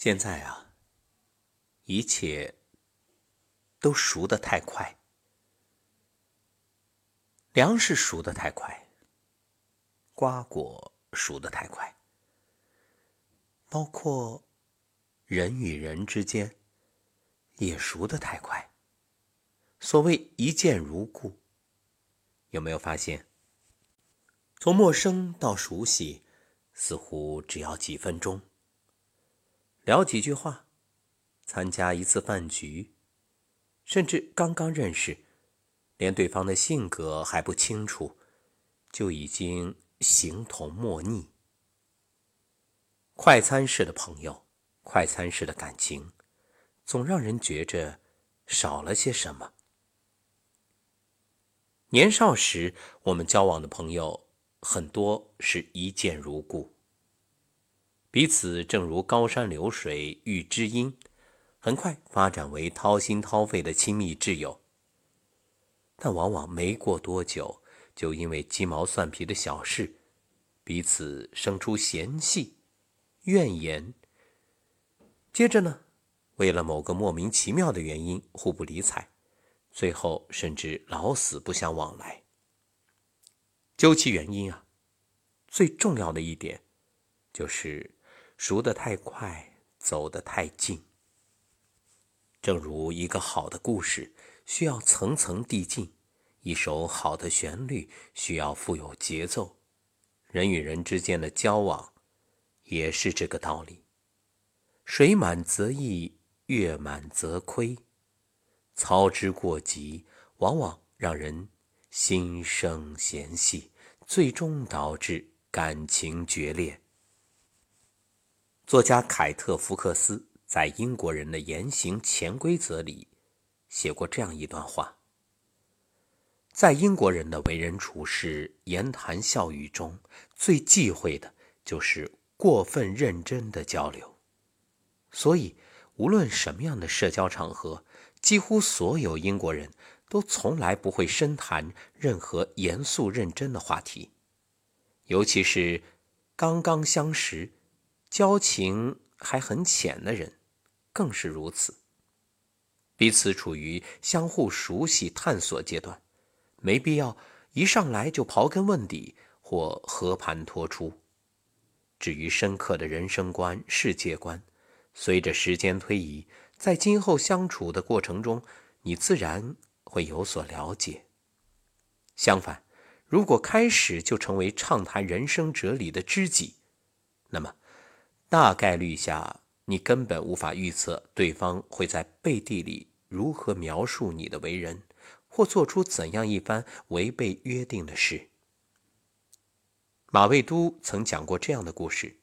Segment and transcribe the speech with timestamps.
[0.00, 0.72] 现在啊，
[1.84, 2.54] 一切
[3.78, 4.98] 都熟得太快，
[7.52, 8.88] 粮食熟得太快，
[10.14, 11.94] 瓜果熟得太快，
[13.68, 14.42] 包括
[15.26, 16.56] 人与人之间
[17.58, 18.72] 也熟得太快。
[19.80, 21.38] 所谓一见如故，
[22.48, 23.26] 有没有发现？
[24.60, 26.24] 从陌生到熟悉，
[26.72, 28.40] 似乎只要几分钟。
[29.90, 30.66] 聊几句话，
[31.44, 32.94] 参加一次饭局，
[33.84, 35.18] 甚至刚刚认识，
[35.96, 38.16] 连对方的性格还不清楚，
[38.92, 41.30] 就已经形同陌逆。
[43.14, 44.46] 快餐式的朋友，
[44.84, 46.12] 快餐式的感情，
[46.84, 47.98] 总让人觉着
[48.46, 49.54] 少了些什么。
[51.88, 54.28] 年少时，我们交往的朋友
[54.60, 56.76] 很多是一见如故。
[58.12, 60.98] 彼此正如高山流水遇知音，
[61.60, 64.60] 很快发展为掏心掏肺的亲密挚友。
[65.94, 67.62] 但往往没过多久，
[67.94, 70.00] 就因为鸡毛蒜皮的小事，
[70.64, 72.56] 彼此生出嫌隙、
[73.22, 73.94] 怨言。
[75.32, 75.82] 接着呢，
[76.34, 79.08] 为了某个莫名其妙的原因互不理睬，
[79.70, 82.24] 最后甚至老死不相往来。
[83.76, 84.64] 究其原因啊，
[85.46, 86.62] 最重要的一点
[87.32, 87.94] 就是。
[88.40, 90.82] 熟得太快，走得太近。
[92.40, 94.14] 正如一个好的故事
[94.46, 95.92] 需要层层递进，
[96.40, 99.58] 一首好的旋律需要富有节奏，
[100.30, 101.92] 人与人之间的交往
[102.62, 103.84] 也是这个道理。
[104.86, 106.16] 水满则溢，
[106.46, 107.76] 月满则亏，
[108.74, 110.06] 操之过急，
[110.38, 111.46] 往往让人
[111.90, 113.70] 心生嫌隙，
[114.06, 116.80] 最终导致感情决裂。
[118.70, 123.08] 作家凯特·福克斯在《英国人的言行潜规则》里
[123.68, 124.94] 写过这样一段话：
[126.52, 129.98] 在英国人的为人处事、言谈笑语中，
[130.36, 134.16] 最忌讳的就是过分认真的交流。
[135.10, 135.56] 所以，
[135.96, 137.84] 无论什么样的社交场合，
[138.20, 139.72] 几乎所有英国人
[140.08, 144.12] 都从来不会深谈任何严肃认真的话题，
[145.06, 145.82] 尤其是
[146.36, 147.50] 刚刚相识。
[148.10, 150.40] 交情还很浅的人，
[150.92, 151.76] 更是如此。
[152.96, 156.02] 彼此处于相互熟悉、探索阶段，
[156.60, 157.16] 没必要
[157.52, 161.00] 一上来就刨根问底或和盘托出。
[162.00, 164.42] 至于深刻的人生观、世界观，
[164.92, 166.26] 随着时间推移，
[166.58, 168.42] 在今后相处的过程中，
[168.82, 169.54] 你自然
[169.84, 171.06] 会有所了解。
[172.16, 172.64] 相反，
[173.06, 176.56] 如果开始就成为畅谈人生哲理的知己，
[177.28, 177.54] 那么。
[178.30, 184.84] 大概率下，你根本无法预测对方会在背地里如何描述你的为人，
[185.26, 188.28] 或做出怎样一番违背约定的事。
[190.12, 192.20] 马未都曾讲过这样的故事：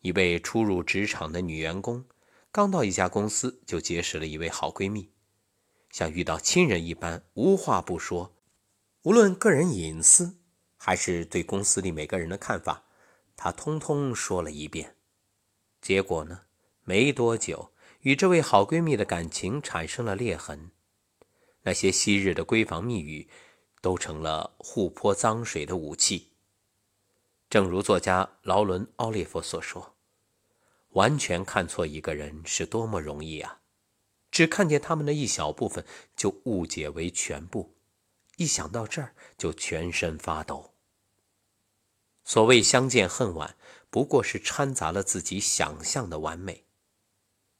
[0.00, 2.04] 一位初入职场的女员工，
[2.50, 5.12] 刚到一家公司就结识了一位好闺蜜，
[5.92, 8.34] 像遇到亲人一般，无话不说，
[9.02, 10.40] 无论个人隐私
[10.76, 12.82] 还是对公司里每个人的看法，
[13.36, 14.95] 她通通说了一遍。
[15.86, 16.40] 结果呢？
[16.82, 17.70] 没多久，
[18.00, 20.72] 与这位好闺蜜的感情产生了裂痕。
[21.62, 23.28] 那些昔日的闺房密语，
[23.80, 26.32] 都成了互泼脏水的武器。
[27.48, 29.94] 正如作家劳伦·奥利弗所说
[30.94, 33.60] ：“完全看错一个人是多么容易啊！
[34.32, 35.86] 只看见他们的一小部分，
[36.16, 37.76] 就误解为全部。
[38.38, 40.72] 一想到这儿，就全身发抖。”
[42.26, 43.56] 所谓相见恨晚。
[43.88, 46.66] 不过是掺杂了自己想象的完美，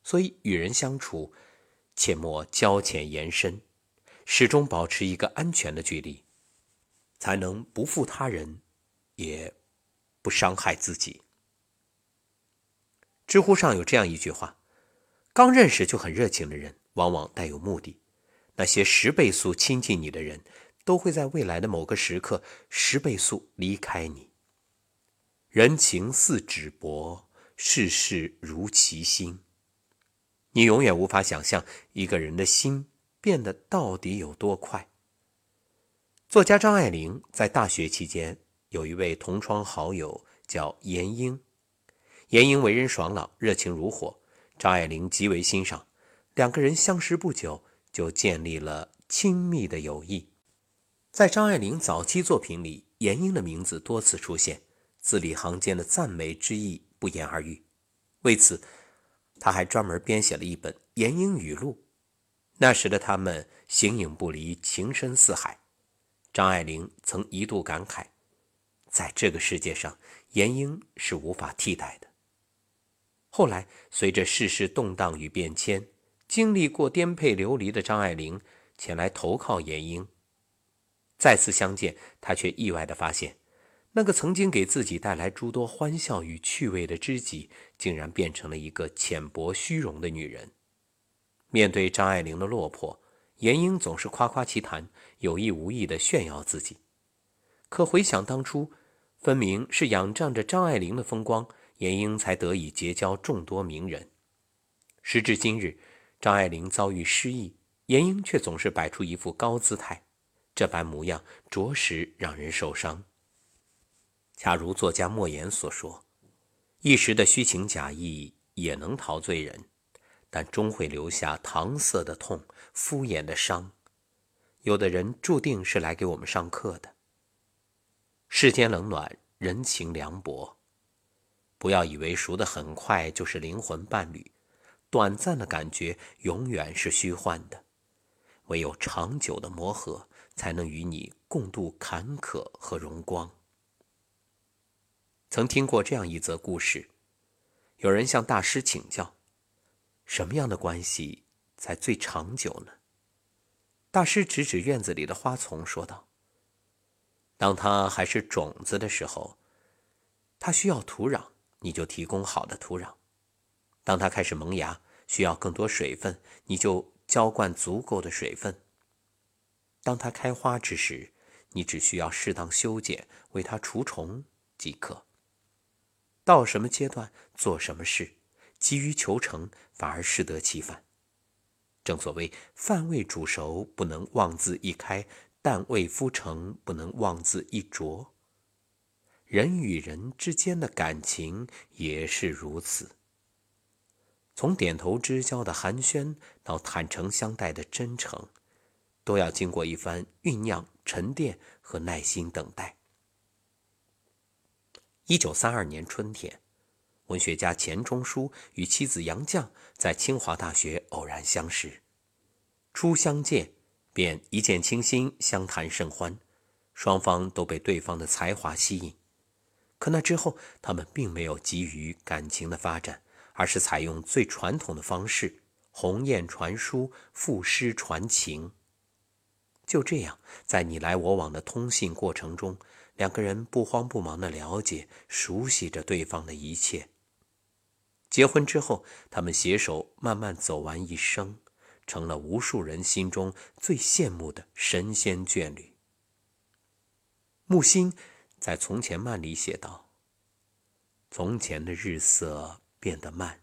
[0.03, 1.33] 所以与人相处，
[1.95, 3.63] 切莫交浅言深，
[4.27, 6.25] 始终保持一个安全的距离，
[7.19, 8.61] 才能不负他人，
[9.15, 9.55] 也
[10.21, 11.23] 不伤害自己。
[13.27, 14.59] 知乎上有这样一句话：
[15.33, 18.01] 刚认识就很热情的人，往往带有目的；
[18.57, 20.45] 那些十倍速亲近你的人，
[20.85, 24.26] 都会在未来的某个时刻十倍速离开你。
[25.57, 29.39] 人情似纸薄，世事如其心。
[30.51, 31.65] 你永远无法想象
[31.95, 32.89] 一个人的心
[33.23, 34.91] 变得到底有多快。
[36.29, 38.37] 作家张爱玲在大学期间
[38.69, 41.41] 有一位同窗好友叫严英，
[42.29, 44.21] 严英为人爽朗，热情如火，
[44.59, 45.87] 张爱玲极为欣赏。
[46.35, 50.29] 两个人相识不久，就建立了亲密的友谊。
[51.11, 54.61] 在张爱玲早期作品里，严英的名字多次出现。
[55.07, 57.65] 字里行间的赞美之意不言而喻，
[58.23, 58.61] 为此，
[59.39, 61.75] 他还专门编写了一本《严英语录》。
[62.59, 65.61] 那时的他们形影不离，情深似海。
[66.33, 68.07] 张爱玲曾一度感慨，
[68.91, 69.97] 在这个世界上，
[70.33, 72.09] 严英是无法替代的。
[73.29, 75.87] 后来，随着世事动荡与变迁，
[76.27, 78.41] 经历过颠沛流离的张爱玲
[78.77, 80.09] 前来投靠严英。
[81.17, 83.37] 再次相见，她却意外地发现，
[83.97, 87.49] 那个曾经给自己带来诸多欢笑与趣味的知己，
[87.79, 90.51] 竟然变成了一个浅薄虚荣的女人。
[91.49, 93.01] 面对张爱玲的落魄，
[93.39, 94.91] 严英总是夸夸其谈，
[95.21, 96.77] 有意无意地炫耀自己。
[97.71, 98.71] 可回想当初，
[99.17, 104.11] 分明是仰仗着张爱玲的风光，严英才得以结交众多名人。
[105.01, 105.79] 时至今日，
[106.21, 107.57] 张爱玲遭遇失意，
[107.87, 110.05] 严英却总是摆出一副高姿态，
[110.55, 113.03] 这般模样着实让人受伤。
[114.37, 116.05] 恰如作家莫言所说
[116.83, 119.65] ：“一时的虚情假意也能陶醉人。”
[120.29, 122.45] 但终会留下搪塞的痛、
[122.75, 123.73] 敷衍的伤。
[124.63, 126.97] 有的人注定是来给我们上课的。
[128.29, 130.59] 世间冷暖，人情凉薄。
[131.57, 134.31] 不要以为熟得很快就是灵魂伴侣，
[134.91, 137.65] 短暂的感觉永远是虚幻的。
[138.49, 143.31] 唯有长久的磨合，才能与你共度坎坷和荣光。
[145.29, 146.89] 曾听过这样一则故事：
[147.79, 149.17] 有人向大师请教。
[150.05, 151.25] 什么样的关系
[151.57, 152.73] 才最长久呢？
[153.91, 156.09] 大师指指院子里的花丛，说道
[157.37, 159.37] ：“当它还是种子的时候，
[160.39, 162.95] 它需要土壤，你就提供好的土壤；
[163.83, 168.53] 当它开始萌芽，需要更多水分，你就浇灌足够的水分；
[169.83, 171.13] 当它开花之时，
[171.51, 174.25] 你只需要适当修剪，为它除虫
[174.57, 175.06] 即可。
[176.27, 178.13] 到什么阶段做什么事。”
[178.59, 180.83] 急于求成，反而适得其反。
[181.85, 185.05] 正所谓“饭未煮熟，不能妄自一开；
[185.43, 188.15] 蛋未孵成，不能妄自一啄。”
[189.27, 192.93] 人与人之间的感情也是如此。
[194.35, 198.29] 从点头之交的寒暄到坦诚相待的真诚，
[199.05, 202.76] 都要经过一番酝酿、沉淀和耐心等待。
[205.07, 206.41] 一九三二年春天。
[207.07, 211.81] 文学家钱钟书与妻子杨绛在清华大学偶然相识，
[212.75, 213.53] 初相见
[213.93, 216.19] 便一见倾心，相谈甚欢，
[216.75, 218.97] 双方都被对方的才华吸引。
[219.79, 223.03] 可那之后，他们并没有急于感情的发展，
[223.35, 228.51] 而是采用最传统的方式——鸿雁传书，赋诗传情。
[229.65, 232.59] 就这样，在你来我往的通信过程中，
[232.97, 236.89] 两个人不慌不忙地了解、熟悉着对方的一切。
[238.09, 241.39] 结婚之后，他们携手慢慢走完一生，
[241.87, 245.77] 成了无数人心中最羡慕的神仙眷侣。
[247.45, 247.93] 木心
[248.39, 249.91] 在《从前慢》里写道
[251.11, 253.43] ：“从前的日色变得慢，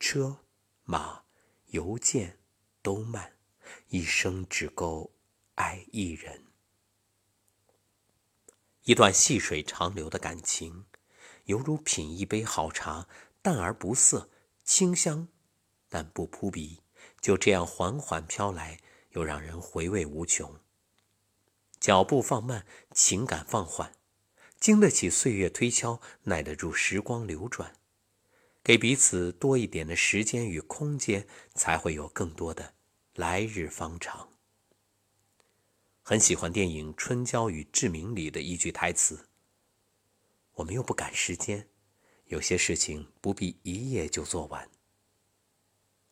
[0.00, 0.44] 车
[0.84, 1.22] 马
[1.66, 2.38] 邮件
[2.82, 3.34] 都慢，
[3.88, 5.14] 一生只够
[5.54, 6.44] 爱一人。”
[8.88, 10.86] 一段细水长流的感情，
[11.44, 13.06] 犹如品一杯好茶。
[13.42, 14.30] 淡而不涩，
[14.64, 15.28] 清香，
[15.90, 16.80] 但不扑鼻，
[17.20, 18.80] 就这样缓缓飘来，
[19.10, 20.58] 又让人回味无穷。
[21.78, 23.92] 脚步放慢，情感放缓，
[24.58, 27.74] 经得起岁月推敲，耐得住时光流转，
[28.64, 32.72] 给彼此多一点的时间与空间，才会有更多的
[33.14, 34.30] 来日方长。
[36.08, 39.28] 很喜欢电影《春娇与志明》里的一句台词
[40.56, 41.68] ：“我们又不赶时间。”
[42.28, 44.70] 有些事情不必一夜就做完。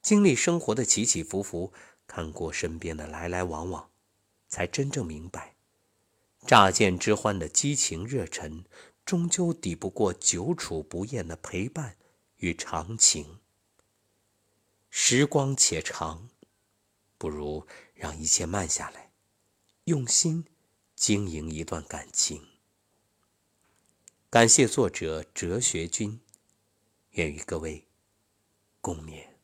[0.03, 1.73] 经历生活的起起伏伏，
[2.07, 3.91] 看过身边的来来往往，
[4.49, 5.57] 才真正明白，
[6.47, 8.67] 乍见之欢的激情热忱，
[9.03, 11.97] 终究抵不过久处不厌的陪伴
[12.37, 13.39] 与长情。
[14.91, 16.29] 时光且长，
[17.17, 19.06] 不如让一切慢下来，
[19.87, 20.45] 用心
[20.97, 22.45] 经营一段感情。
[24.29, 26.21] 感谢作者哲学君，
[27.11, 27.87] 愿与各位
[28.81, 29.36] 共勉。